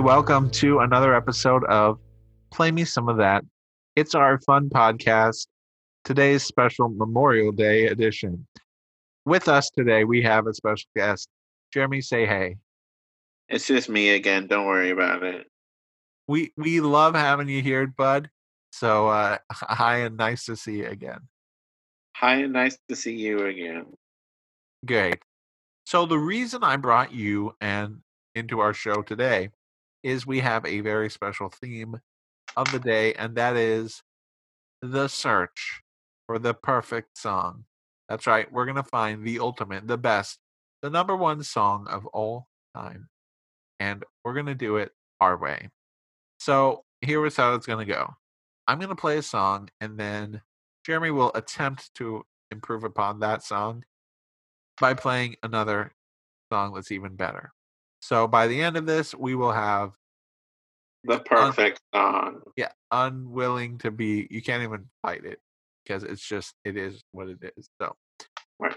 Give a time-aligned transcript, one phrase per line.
[0.00, 1.98] Hey, welcome to another episode of
[2.50, 3.44] Play Me Some of That.
[3.96, 5.46] It's our fun podcast,
[6.06, 8.46] today's special Memorial Day edition.
[9.26, 11.28] With us today, we have a special guest.
[11.74, 12.56] Jeremy, say hey.
[13.50, 14.46] It's just me again.
[14.46, 15.46] Don't worry about it.
[16.26, 18.30] We we love having you here, bud.
[18.72, 21.28] So uh hi and nice to see you again.
[22.16, 23.84] Hi and nice to see you again.
[24.86, 25.18] Great.
[25.84, 27.98] So the reason I brought you and
[28.34, 29.50] into our show today
[30.02, 32.00] is we have a very special theme
[32.56, 34.02] of the day, and that is
[34.82, 35.82] the search
[36.26, 37.64] for the perfect song.
[38.08, 40.38] That's right, we're going to find the ultimate, the best,
[40.82, 43.08] the number one song of all time.
[43.78, 45.68] And we're going to do it our way.
[46.38, 48.14] So here is how it's going to go
[48.70, 50.42] I'm going to play a song, and then
[50.86, 53.84] Jeremy will attempt to improve upon that song
[54.80, 55.92] by playing another
[56.52, 57.52] song that's even better.
[58.00, 59.92] So by the end of this, we will have
[61.04, 62.40] the perfect un- song.
[62.56, 64.26] Yeah, unwilling to be.
[64.30, 65.38] You can't even fight it
[65.84, 67.68] because it's just it is what it is.
[67.80, 67.94] So,
[68.58, 68.76] right.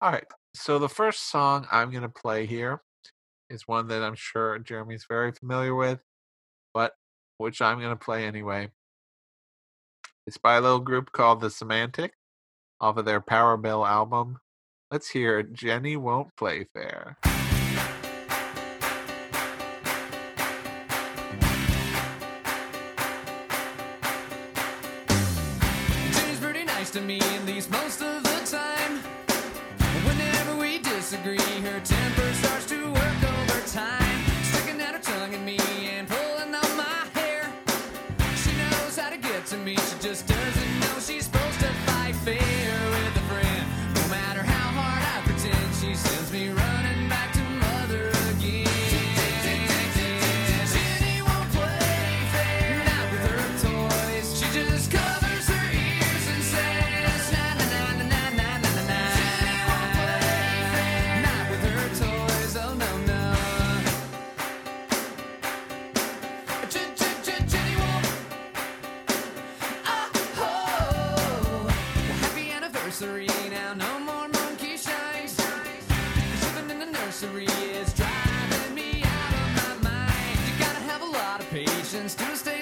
[0.00, 0.26] All right.
[0.54, 2.82] So the first song I'm gonna play here
[3.50, 6.00] is one that I'm sure Jeremy's very familiar with,
[6.74, 6.94] but
[7.38, 8.70] which I'm gonna play anyway.
[10.26, 12.16] It's by a little group called the Semantics
[12.80, 14.38] off of their Powerbill album.
[14.90, 17.16] Let's hear Jenny Won't Play Fair.
[26.96, 29.00] To me at least most of the time.
[30.06, 33.05] Whenever we disagree, her temper starts to work
[73.24, 73.72] now.
[73.72, 75.40] No more monkey shines.
[76.70, 80.38] In the nursery is driving me out of my mind.
[80.46, 82.55] You gotta have a lot of patience to stay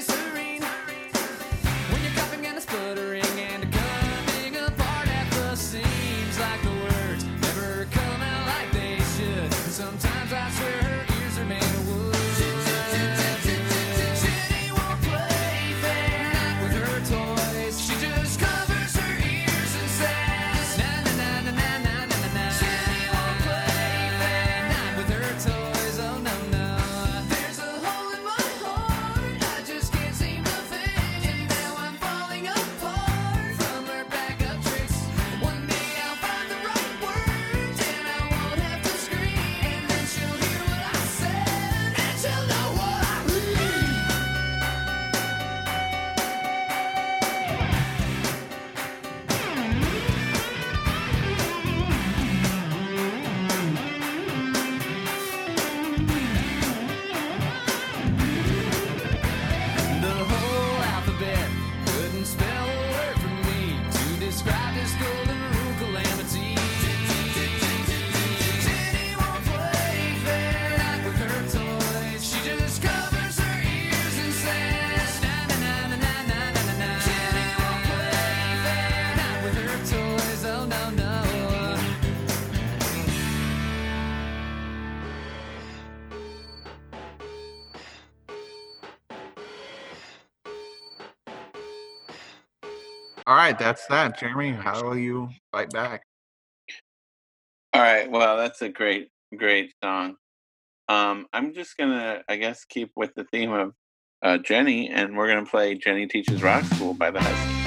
[93.34, 94.16] All right, that's that.
[94.16, 96.04] Jeremy, how will you fight back?
[97.72, 98.08] All right.
[98.08, 100.14] Well, that's a great, great song.
[100.88, 103.72] Um, I'm just gonna, I guess, keep with the theme of
[104.22, 107.63] uh, Jenny, and we're gonna play "Jenny Teaches Rock School" by the Hussy's.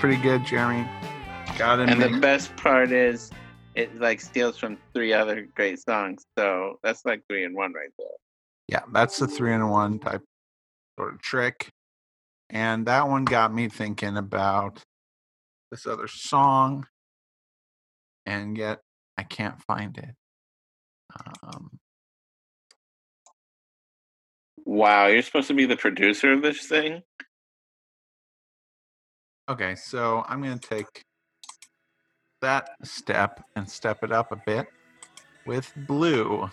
[0.00, 0.88] Pretty good, Jeremy.
[1.58, 1.90] Got it.
[1.90, 3.30] And the best part is,
[3.74, 6.24] it like steals from three other great songs.
[6.38, 8.08] So that's like three in one right there.
[8.66, 10.22] Yeah, that's the three in one type
[10.98, 11.68] sort of trick.
[12.48, 14.82] And that one got me thinking about
[15.70, 16.86] this other song,
[18.26, 18.80] and yet
[19.18, 20.14] I can't find it.
[21.42, 21.78] Um,
[24.66, 27.02] Wow, you're supposed to be the producer of this thing.
[29.50, 31.02] Okay, so I'm going to take
[32.40, 34.68] that step and step it up a bit
[35.44, 36.48] with Bleu.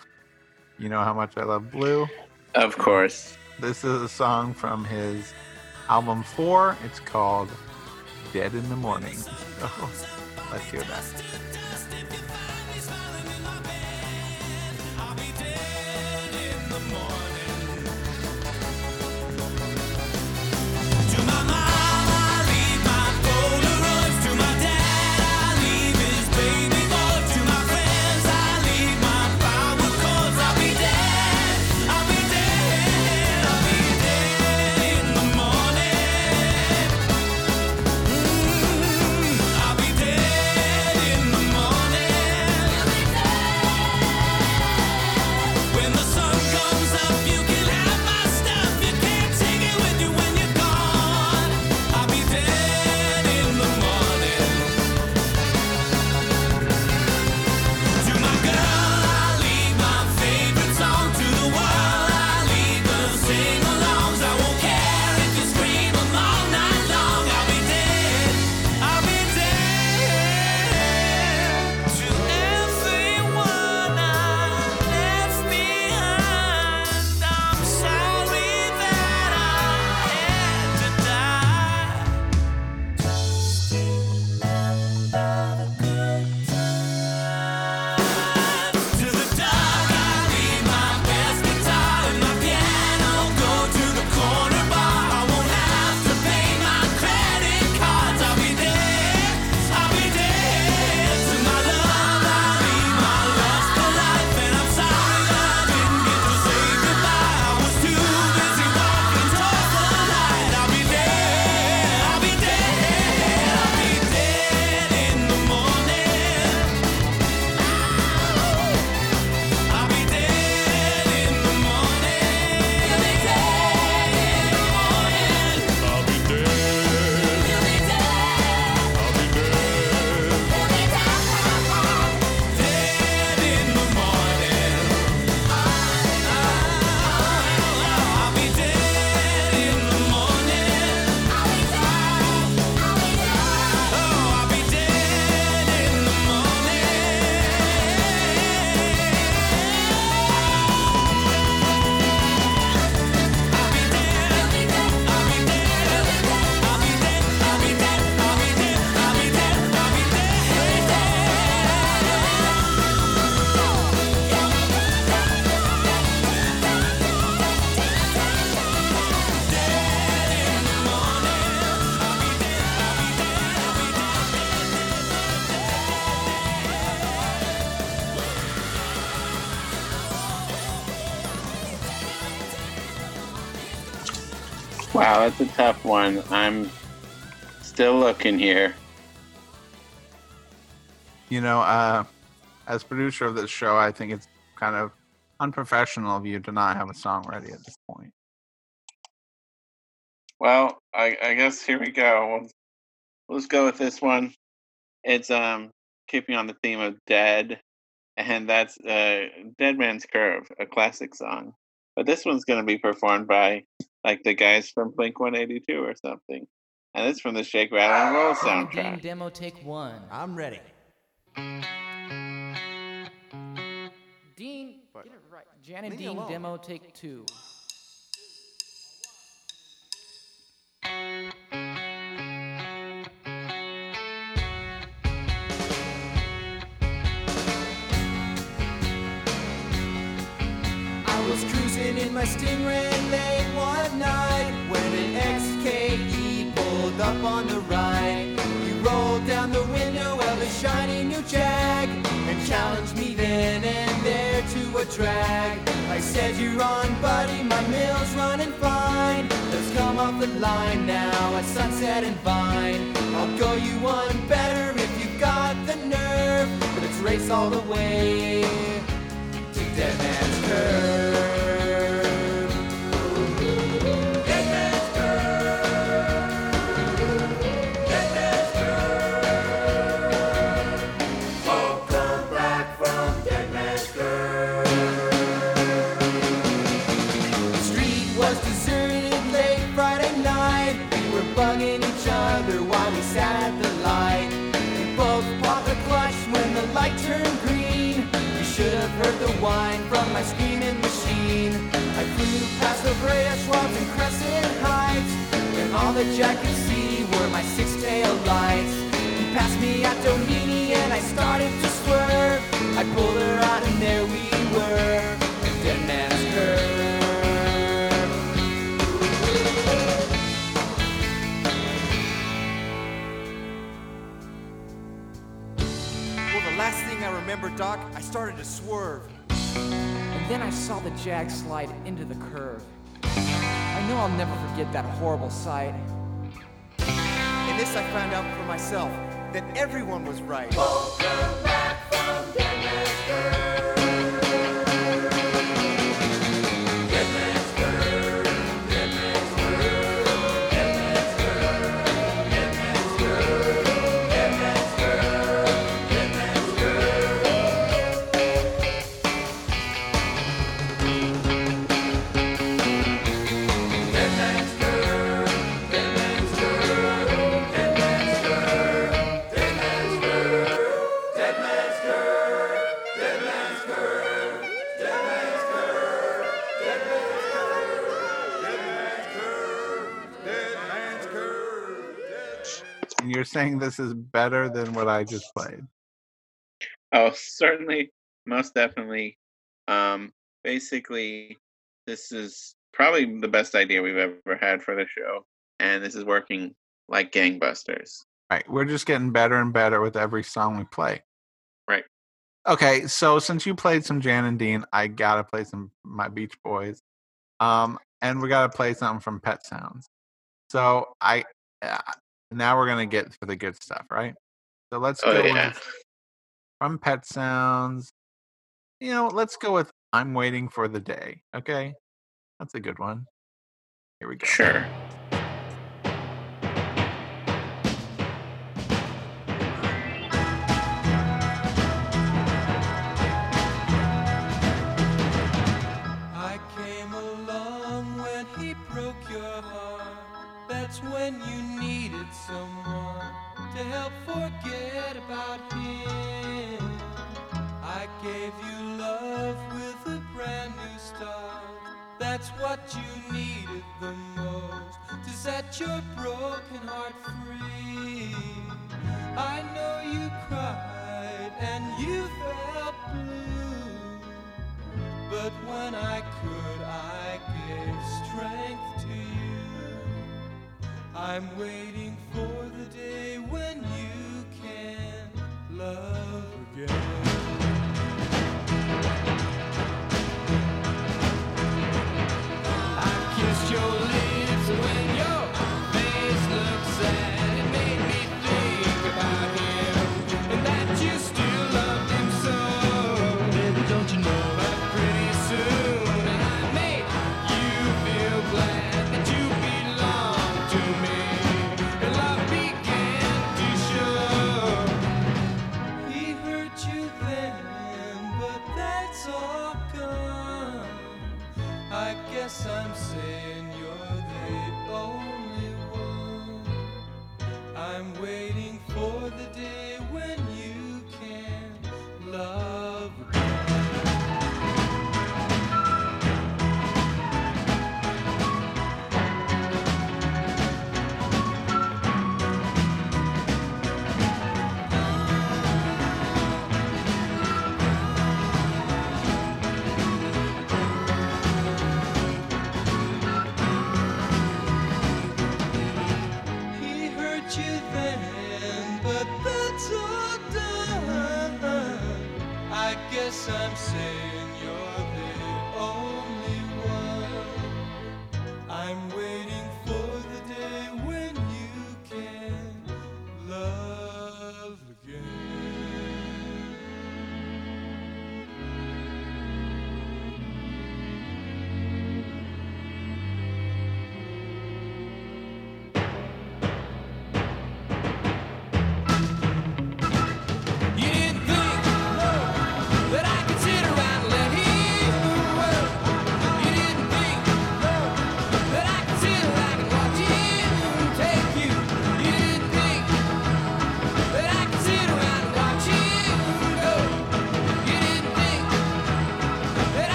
[0.80, 2.08] You know how much I love Bleu?
[2.56, 3.38] Of course.
[3.60, 5.32] This is a song from his
[5.88, 6.76] album four.
[6.84, 7.48] It's called
[8.32, 9.14] Dead in the Morning.
[9.14, 9.30] So
[9.62, 9.92] oh,
[10.50, 11.04] let's hear that.
[185.58, 186.22] Tough one.
[186.30, 186.70] I'm
[187.62, 188.76] still looking here.
[191.30, 192.04] You know, uh,
[192.68, 194.92] as producer of this show, I think it's kind of
[195.40, 198.12] unprofessional of you to not have a song ready at this point.
[200.38, 202.38] Well, I, I guess here we go.
[202.40, 202.50] We'll,
[203.28, 204.32] let's go with this one.
[205.02, 205.70] It's um
[206.06, 207.58] keeping on the theme of dead,
[208.16, 209.26] and that's uh
[209.58, 211.52] Dead Man's Curve, a classic song.
[211.96, 213.64] But this one's going to be performed by
[214.04, 216.46] like the guys from Blink 182 or something,
[216.94, 219.02] and it's from the Shake Rattle and Roll Dean soundtrack.
[219.02, 220.00] demo take one.
[220.10, 220.60] I'm ready.
[224.36, 225.44] Dean, get it right.
[225.62, 227.26] Jan and Dean demo take two.
[242.18, 248.36] My Stingray late one night when an XKE pulled up on the right.
[248.66, 254.04] He rolled down the window of a shiny new Jag and challenged me then and
[254.04, 255.60] there to a drag.
[255.90, 259.28] I said, You're on, buddy, my mill's running fine.
[259.52, 262.96] Let's come off the line now at Sunset and Vine.
[263.14, 266.50] I'll go you one better if you got the nerve.
[266.82, 268.42] Let's race all the way
[269.52, 271.37] to Dead Man's Curve.
[298.88, 301.52] Have heard the whine from my screaming machine.
[301.74, 305.12] I flew past La Brea, Schwabs, and Crescent Heights.
[305.60, 308.72] And all that Jack could see were my six tail lights.
[309.18, 312.40] He passed me at Doheny and I started to swerve.
[312.78, 314.24] I pulled her out and there we
[314.56, 315.16] were.
[315.44, 316.77] at Dead Man's Curve.
[327.28, 329.02] Remember, Doc, I started to swerve.
[329.28, 332.62] And then I saw the Jag slide into the curve.
[333.02, 335.74] I know I'll never forget that horrible sight.
[336.78, 338.90] And this I found out for myself
[339.34, 340.48] that everyone was right.
[383.08, 385.62] And you're saying this is better than what I just played.
[386.92, 387.90] Oh, certainly,
[388.26, 389.16] most definitely.
[389.66, 390.12] Um,
[390.44, 391.38] basically,
[391.86, 395.24] this is probably the best idea we've ever had for the show,
[395.58, 396.54] and this is working
[396.86, 398.02] like gangbusters.
[398.30, 398.46] Right.
[398.46, 401.02] We're just getting better and better with every song we play.
[401.66, 401.84] Right.
[402.46, 406.34] Okay, so since you played some Jan and Dean, I gotta play some my Beach
[406.44, 406.82] Boys.
[407.40, 409.88] Um, and we gotta play something from Pet Sounds.
[410.50, 411.24] So I
[411.62, 411.78] uh,
[412.30, 414.14] now we're gonna get to the good stuff, right?
[414.72, 415.62] So let's Oh go yeah, with
[416.58, 417.92] from Pet Sounds.
[418.80, 421.22] You know, let's go with I'm waiting for the day.
[421.34, 421.74] Okay,
[422.38, 423.06] that's a good one.
[424.00, 424.26] Here we go.
[424.26, 424.64] sure.
[442.28, 443.12] Someone
[443.56, 446.62] to help forget about him.
[447.62, 451.42] I gave you love with a brand new start.
[451.98, 458.14] That's what you needed the most to set your broken heart free.
[459.16, 464.00] I know you cried and you felt blue.
[465.10, 469.37] But when I could, I gave strength to you.
[471.00, 477.07] I'm waiting for the day when you can love again.
[553.08, 554.07] Guess I'm saying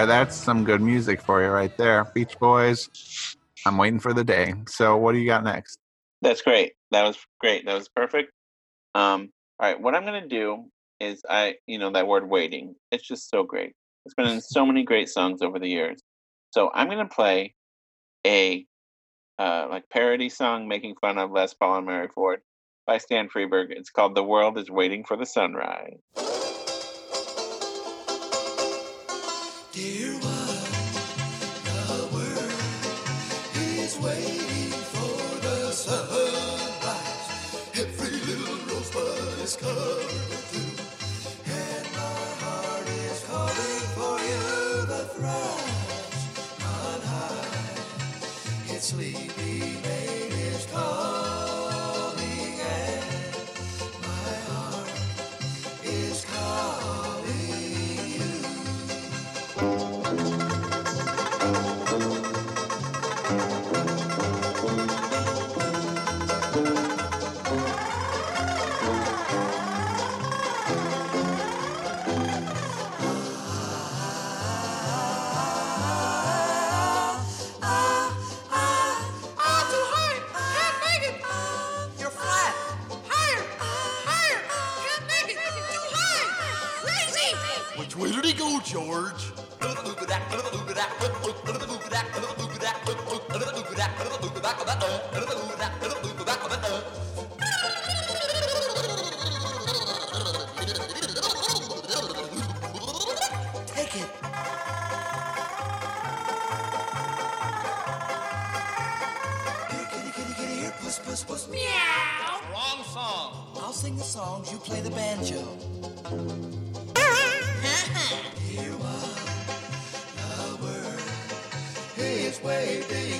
[0.00, 2.04] There, that's some good music for you right there.
[2.14, 2.88] Beach Boys.
[3.66, 4.54] I'm waiting for the day.
[4.66, 5.78] So, what do you got next?
[6.22, 6.72] That's great.
[6.90, 7.66] That was great.
[7.66, 8.32] That was perfect.
[8.94, 10.64] Um, all right, what I'm gonna do
[11.00, 12.76] is I, you know, that word waiting.
[12.90, 13.74] It's just so great.
[14.06, 16.00] It's been in so many great songs over the years.
[16.52, 17.54] So I'm gonna play
[18.26, 18.64] a
[19.38, 22.40] uh, like parody song making fun of Les Paul and Mary Ford
[22.86, 23.66] by Stan Freberg.
[23.68, 25.98] It's called "The World Is Waiting for the Sunrise."
[111.24, 111.52] Puss, puss.
[111.52, 112.40] Meow.
[112.52, 113.46] Wrong song.
[113.56, 115.36] I'll sing the songs, you play the banjo.
[118.48, 121.00] Here the world
[121.98, 123.19] is waiting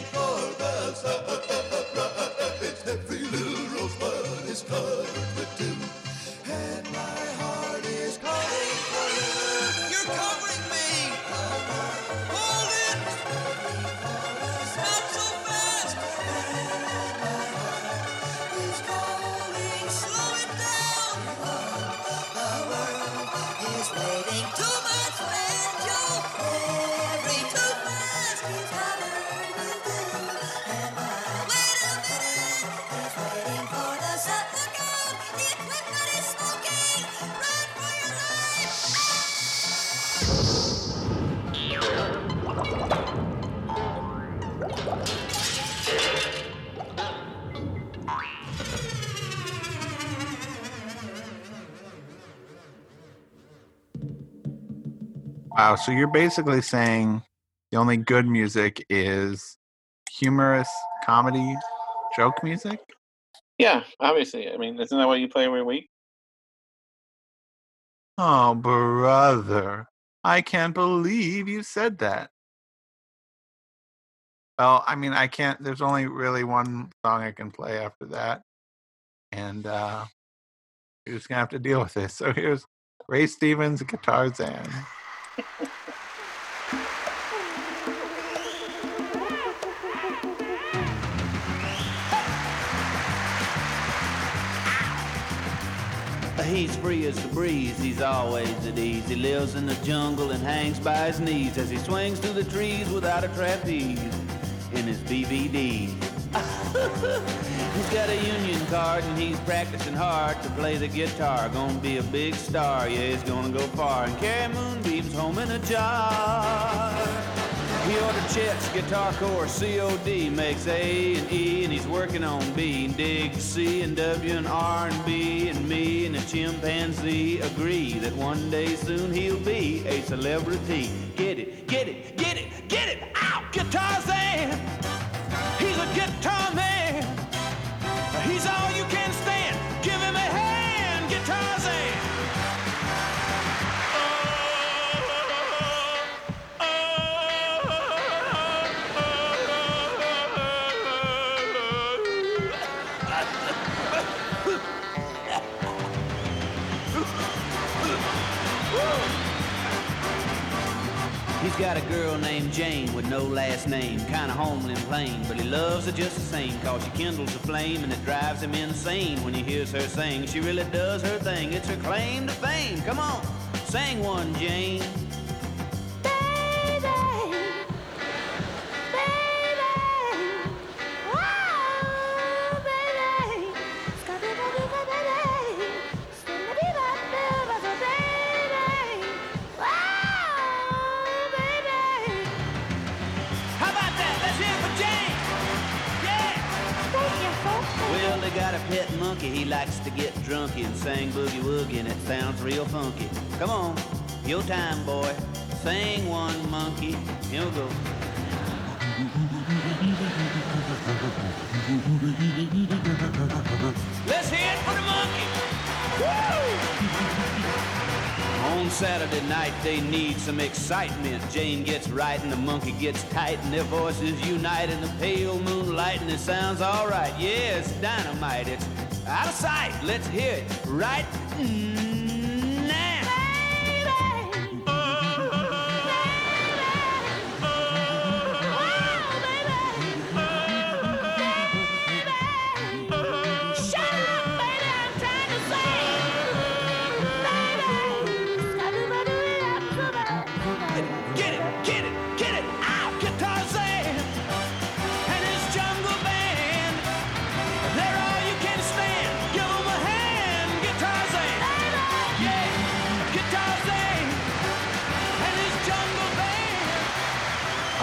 [55.84, 57.22] So, you're basically saying
[57.70, 59.56] the only good music is
[60.10, 60.68] humorous
[61.04, 61.56] comedy
[62.16, 62.80] joke music?
[63.58, 64.50] Yeah, obviously.
[64.52, 65.88] I mean, isn't that what you play every week?
[68.18, 69.86] Oh, brother.
[70.22, 72.30] I can't believe you said that.
[74.58, 78.42] Well, I mean, I can't, there's only really one song I can play after that.
[79.32, 80.04] And uh,
[81.06, 82.14] you're just going to have to deal with this.
[82.14, 82.66] So here's
[83.08, 84.70] Ray Stevens, Gitarzan.
[96.50, 99.08] He's free as the breeze, he's always at ease.
[99.08, 102.50] He lives in the jungle and hangs by his knees as he swings through the
[102.50, 104.00] trees without a trapeze
[104.72, 105.94] in his BVD.
[107.74, 111.48] he's got a union card and he's practicing hard to play the guitar.
[111.50, 115.52] Gonna be a big star, yeah, he's gonna go far and carry moonbeams home in
[115.52, 117.29] a jar.
[117.90, 122.85] He ordered Chet's guitar course, COD, makes A and E, and he's working on B
[122.85, 127.94] and digs C and W and R and B, and me and a chimpanzee agree
[127.94, 130.88] that one day soon he'll be a celebrity.
[131.16, 133.53] Get it, get it, get it, get it out!
[133.53, 134.57] Gitarzan!
[135.59, 136.69] He's a guitar man!
[161.42, 165.40] He's got a girl named Jane with no last name, kinda homely and plain, but
[165.40, 168.54] he loves her just the same, cause she kindles a flame and it drives him
[168.54, 170.26] insane when he hears her sing.
[170.26, 172.82] She really does her thing, it's her claim to fame.
[172.82, 173.22] Come on,
[173.64, 174.82] sing one, Jane.
[202.70, 203.09] Funky.
[203.38, 203.76] Come on,
[204.24, 205.12] your time, boy.
[205.62, 206.96] Sing one, monkey.
[207.30, 207.68] Here we go.
[214.06, 215.26] Let's hear it for the monkey.
[215.98, 216.50] Woo!
[218.54, 221.28] On Saturday night, they need some excitement.
[221.33, 225.40] Jane gets right and the monkey gets tight, and their voices unite in the pale
[225.40, 227.12] moonlight, and it sounds all right.
[227.18, 228.46] Yeah, it's dynamite.
[228.46, 228.66] It's
[229.06, 229.74] out of sight.
[229.83, 231.04] Let's hear it right.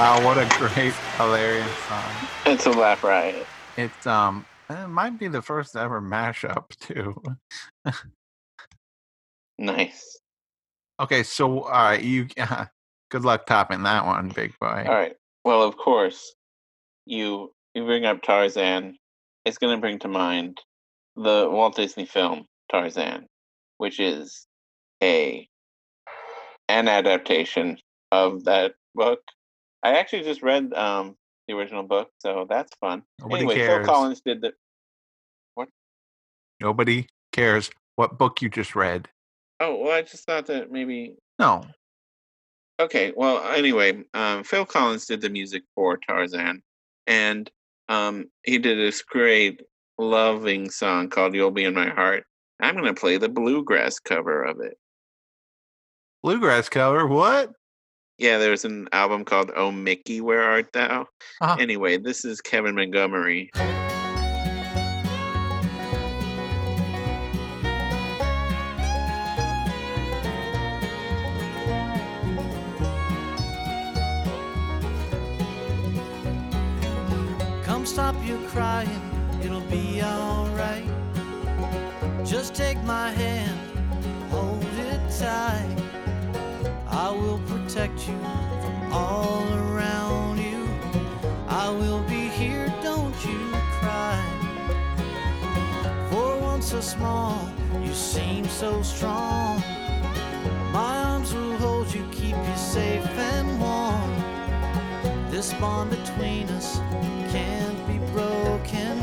[0.07, 2.11] Wow, what a great, hilarious song.
[2.45, 3.45] It's a laugh riot.
[3.75, 7.21] It's um, it might be the first ever mashup too.
[9.57, 10.17] Nice.
[10.97, 12.27] Okay, so right, you.
[13.11, 14.85] good luck topping that one, big boy.
[14.87, 15.17] All right.
[15.43, 16.33] Well, of course,
[17.05, 18.95] you you bring up Tarzan.
[19.43, 20.61] It's going to bring to mind
[21.17, 23.27] the Walt Disney film Tarzan,
[23.77, 24.47] which is
[25.03, 25.49] a
[26.69, 27.77] an adaptation
[28.13, 29.19] of that book.
[29.83, 31.15] I actually just read um,
[31.47, 33.03] the original book, so that's fun.
[33.19, 33.85] Nobody anyway, cares.
[33.85, 34.53] Phil Collins did the.
[35.55, 35.69] What?
[36.59, 39.07] Nobody cares what book you just read.
[39.59, 41.63] Oh well, I just thought that maybe No,
[42.79, 46.61] Okay, well, anyway, um, Phil Collins did the music for Tarzan,
[47.07, 47.49] and
[47.89, 49.63] um, he did this great,
[49.97, 52.25] loving song called "You'll Be in My Heart."
[52.59, 54.77] I'm going to play the bluegrass cover of it.
[56.23, 57.07] bluegrass cover.
[57.07, 57.51] What?
[58.17, 61.07] Yeah, there's an album called "Oh Mickey, Where Art Thou."
[61.39, 61.57] Uh-huh.
[61.59, 63.51] Anyway, this is Kevin Montgomery.
[77.63, 78.89] Come stop your crying,
[79.43, 80.83] it'll be alright.
[82.25, 85.76] Just take my hand, hold it tight.
[87.07, 90.67] I will protect you from all around you.
[91.47, 93.39] I will be here, don't you
[93.79, 94.19] cry.
[96.09, 97.49] For once so small,
[97.81, 99.63] you seem so strong.
[100.73, 104.11] My arms will hold you, keep you safe and warm.
[105.31, 106.79] This bond between us
[107.31, 108.99] can't be broken.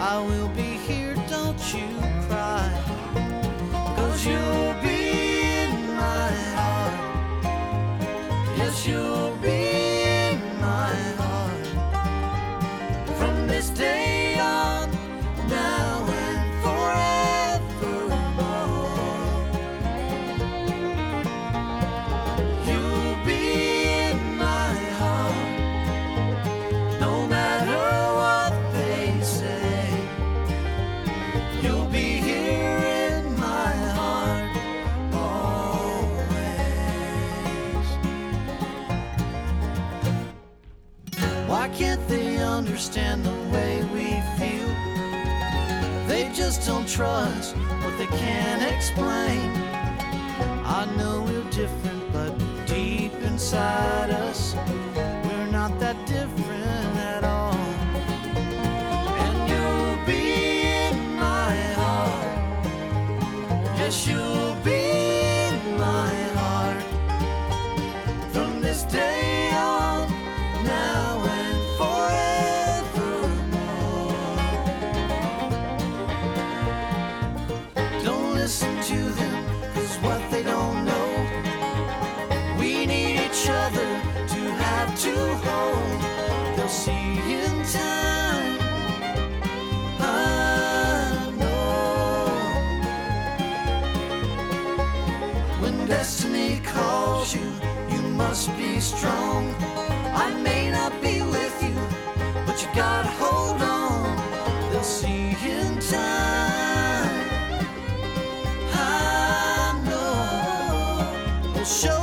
[0.00, 1.86] I will be here, don't you
[2.26, 2.66] cry.
[3.94, 4.71] Cause you'll
[8.84, 9.31] Yes,
[46.92, 49.50] trust what they can't explain.
[50.66, 52.01] I know we're different,
[98.82, 99.54] strong.
[100.24, 101.74] I may not be with you,
[102.46, 104.70] but you gotta hold on.
[104.70, 107.10] They'll see in time.
[108.74, 112.01] I know we'll show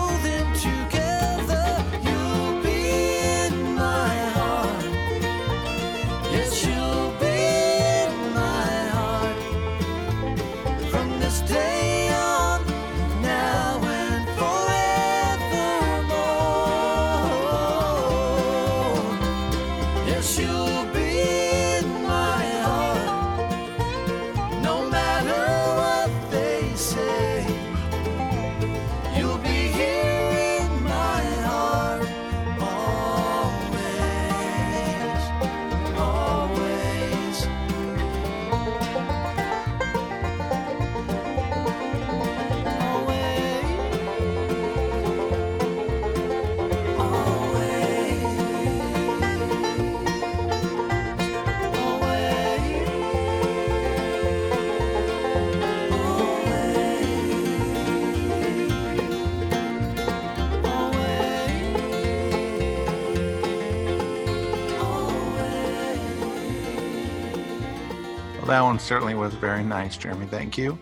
[68.70, 70.28] Well, that one certainly was very nice, Jeremy.
[70.28, 70.78] Thank you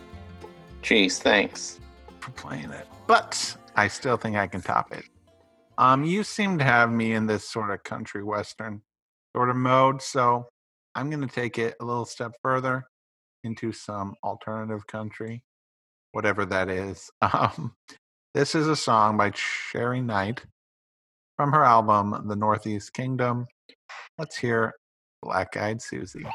[0.83, 1.79] Jeez, thanks.
[2.19, 2.85] for playing it.
[3.07, 5.05] But I still think I can top it.
[5.77, 8.81] Um, you seem to have me in this sort of country western
[9.33, 10.47] sort of mode, so
[10.95, 12.83] I'm going to take it a little step further
[13.45, 15.41] into some alternative country,
[16.11, 17.09] whatever that is.
[17.21, 17.73] Um,
[18.33, 20.43] this is a song by Cheri Knight
[21.37, 23.47] from her album The Northeast Kingdom.
[24.17, 24.73] Let's hear
[25.21, 26.25] Black Eyed Susie.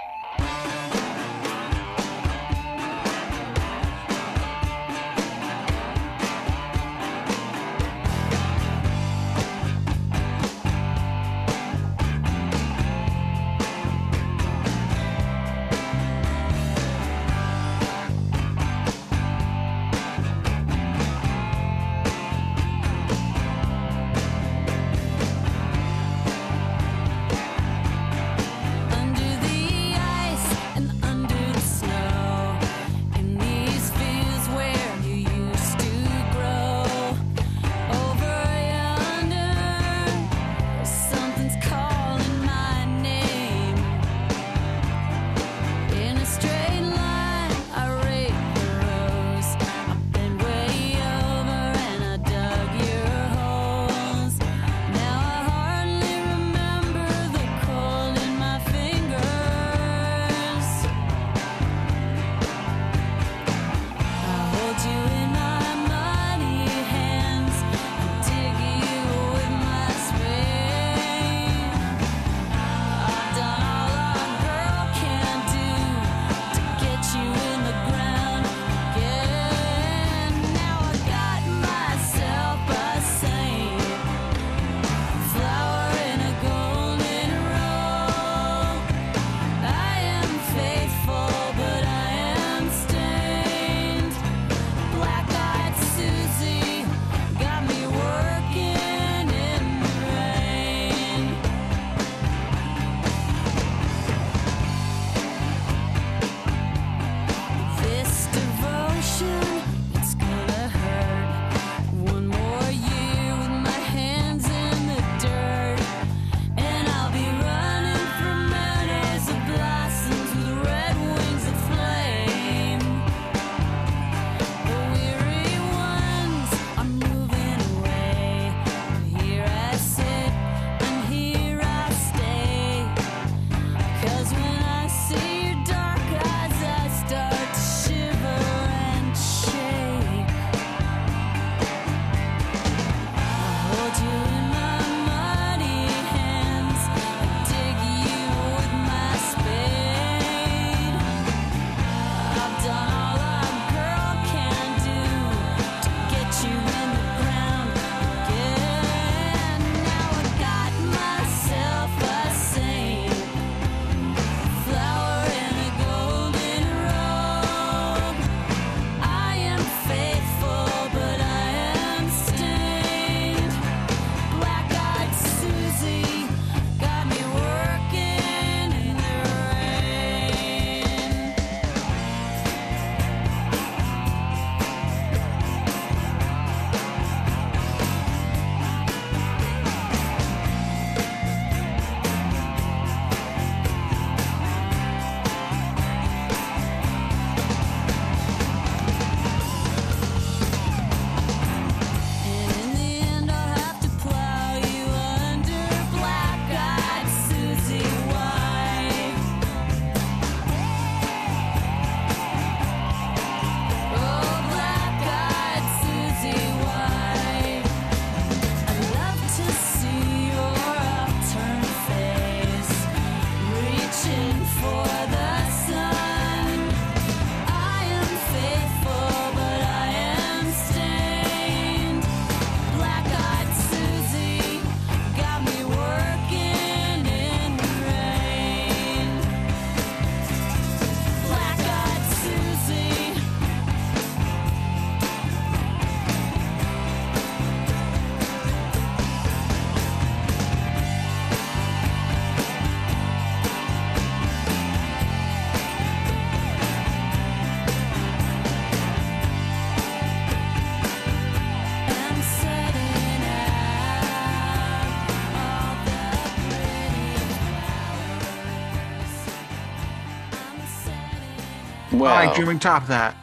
[272.02, 273.16] Well, I dreaming top that.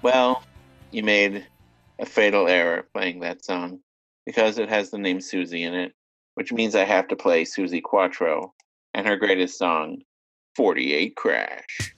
[0.00, 0.42] well,
[0.92, 1.46] you made
[1.98, 3.80] a fatal error playing that song
[4.24, 5.92] because it has the name Susie in it,
[6.36, 8.54] which means I have to play Suzi Quatro
[8.94, 9.98] and her greatest song,
[10.56, 11.94] 48 Crash.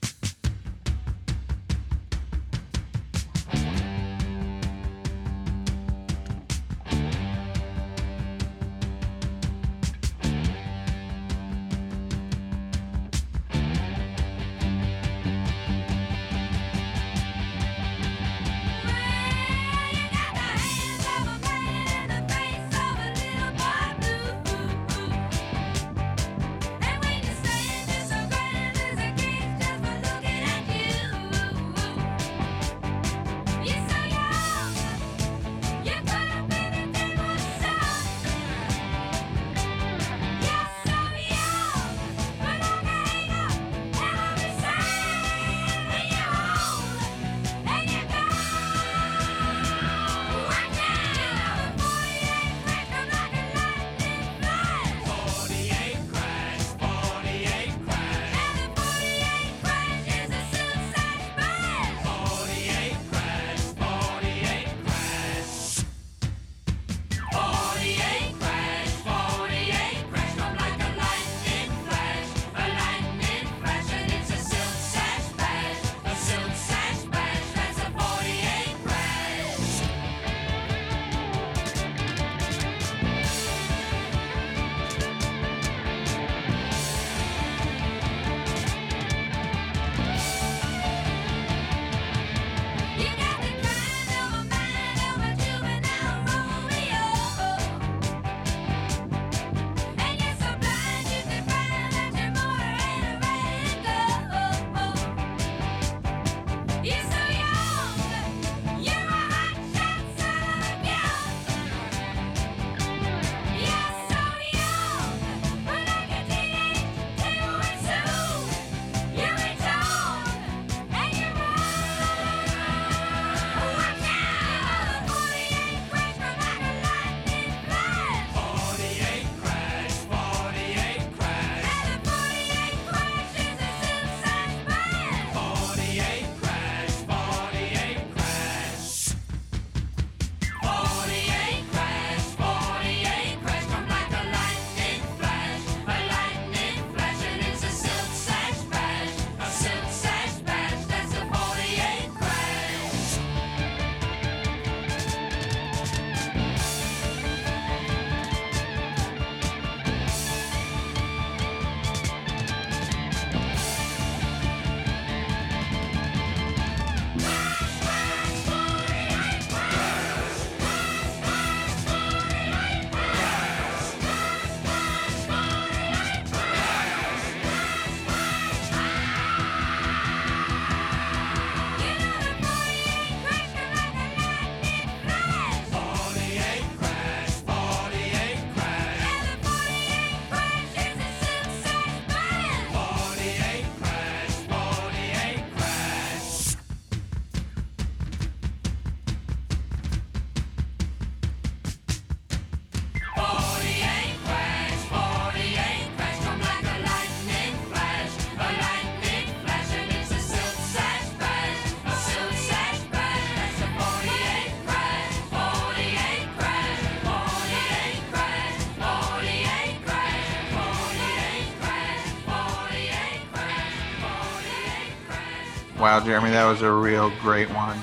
[226.04, 227.82] Jeremy, that was a real great one.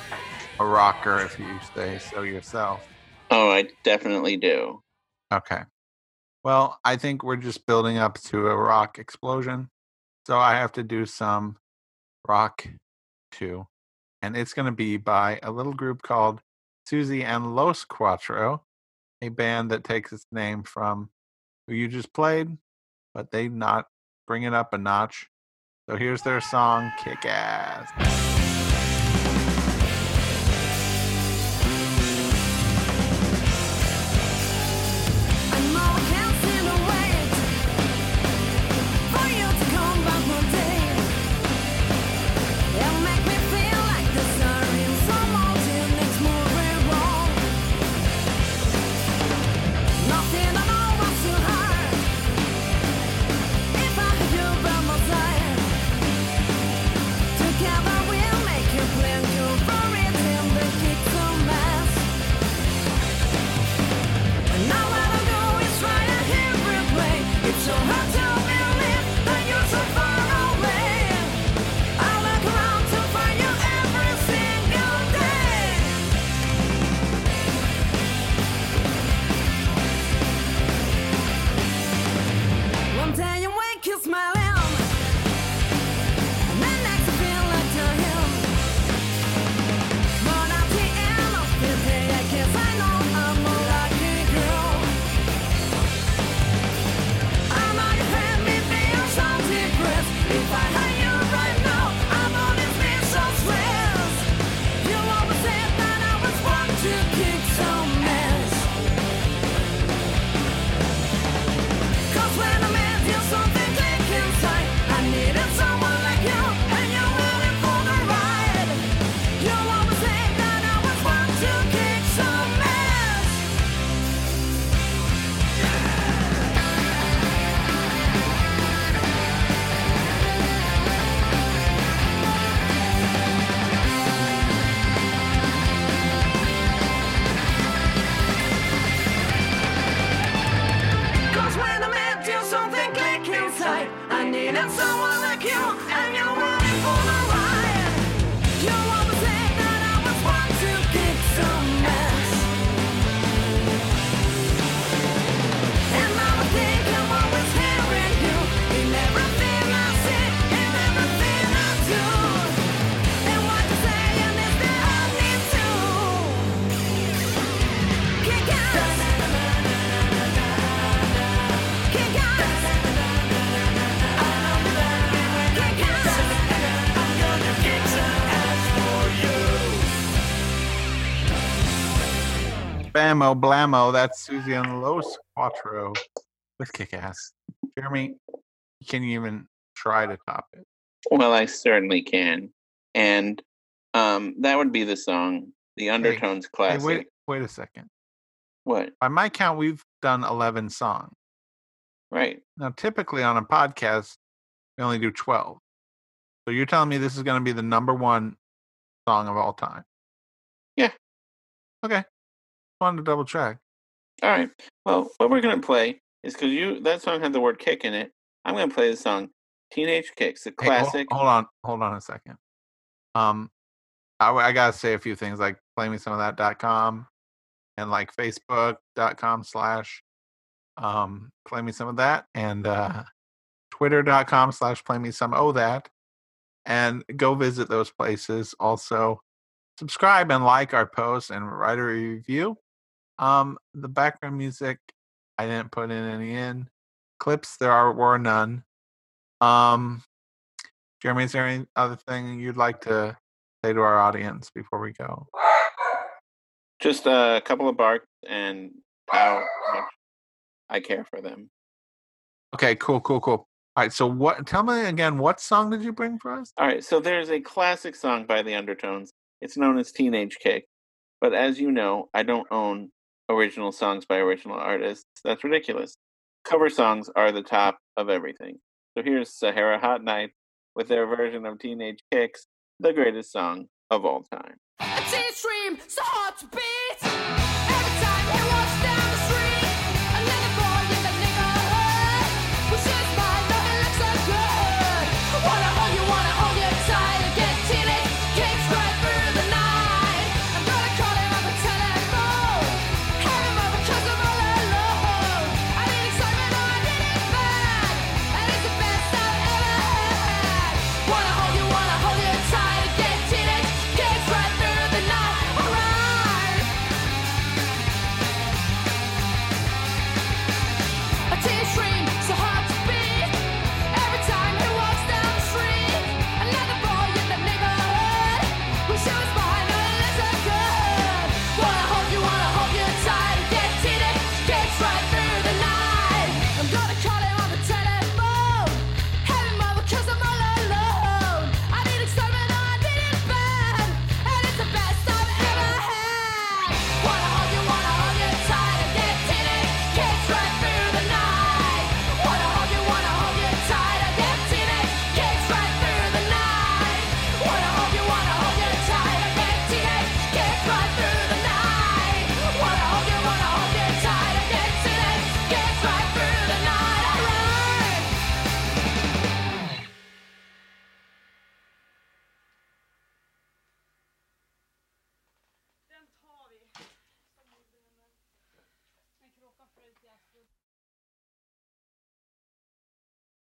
[0.59, 2.87] A rocker, if you say so yourself.
[3.29, 4.81] Oh, I definitely do.
[5.33, 5.61] Okay.
[6.43, 9.69] Well, I think we're just building up to a rock explosion.
[10.27, 11.57] So I have to do some
[12.27, 12.67] rock
[13.31, 13.67] too.
[14.21, 16.41] And it's going to be by a little group called
[16.85, 18.63] Suzy and Los Quattro,
[19.21, 21.09] a band that takes its name from
[21.67, 22.57] who you just played,
[23.13, 23.87] but they not
[24.27, 25.27] bring it up a notch.
[25.87, 28.34] So here's their song, Kick Ass.
[182.95, 185.91] Bammo Blammo, that's Suzy and Los Quattro
[186.59, 187.33] with kick ass.
[187.77, 188.15] Jeremy,
[188.79, 190.63] you can you even try to top it?
[191.11, 192.51] Well, I certainly can.
[192.93, 193.41] And
[193.93, 196.85] um, that would be the song, The Undertones Hey, classic.
[196.85, 197.87] wait, wait a second.
[198.63, 198.91] What?
[199.01, 201.11] By my count, we've done 11 songs.
[202.11, 202.39] Right.
[202.57, 204.15] Now, typically on a podcast,
[204.77, 205.57] we only do 12.
[206.47, 208.37] So you're telling me this is going to be the number one
[209.05, 209.83] song of all time?
[210.77, 210.91] Yeah.
[211.83, 212.05] Okay.
[212.81, 213.57] Wanted to double check.
[214.23, 214.49] All right.
[214.85, 217.93] Well, what we're gonna play is because you that song had the word "kick" in
[217.93, 218.11] it.
[218.43, 219.29] I'm gonna play the song
[219.71, 221.07] "Teenage Kicks," the Hey, hol- classic.
[221.11, 222.35] hold on, hold on a second.
[223.15, 223.49] Um,
[224.19, 227.07] I, I gotta say a few things like play me some of that.com
[227.77, 230.01] and like facebook.com slash
[230.77, 233.03] um play me some of that and uh
[233.71, 235.87] twitter.com slash play me some oh that
[236.65, 239.19] and go visit those places also
[239.79, 242.57] subscribe and like our posts and write a review
[243.19, 244.79] um the background music
[245.37, 246.67] i didn't put in any in
[247.19, 248.63] clips there are were none
[249.41, 250.03] um
[251.05, 253.15] Jeremy, is there any other thing you'd like to
[253.63, 255.27] say to our audience before we go?
[256.81, 258.71] Just a couple of barks and
[259.11, 259.83] how much
[260.67, 261.51] I care for them.
[262.55, 263.47] Okay, cool, cool, cool.
[263.75, 264.47] All right, so what?
[264.47, 266.51] Tell me again, what song did you bring for us?
[266.57, 266.83] All right.
[266.83, 269.11] So there's a classic song by the Undertones.
[269.41, 270.65] It's known as "Teenage Kick,"
[271.21, 272.89] but as you know, I don't own
[273.29, 275.05] original songs by original artists.
[275.23, 275.95] That's ridiculous.
[276.43, 278.59] Cover songs are the top of everything.
[278.97, 280.31] So here's Sahara Hot Night
[280.75, 282.47] with their version of Teenage Kicks,
[282.79, 284.55] the greatest song of all time.
[285.87, 286.01] So
[286.39, 286.47] to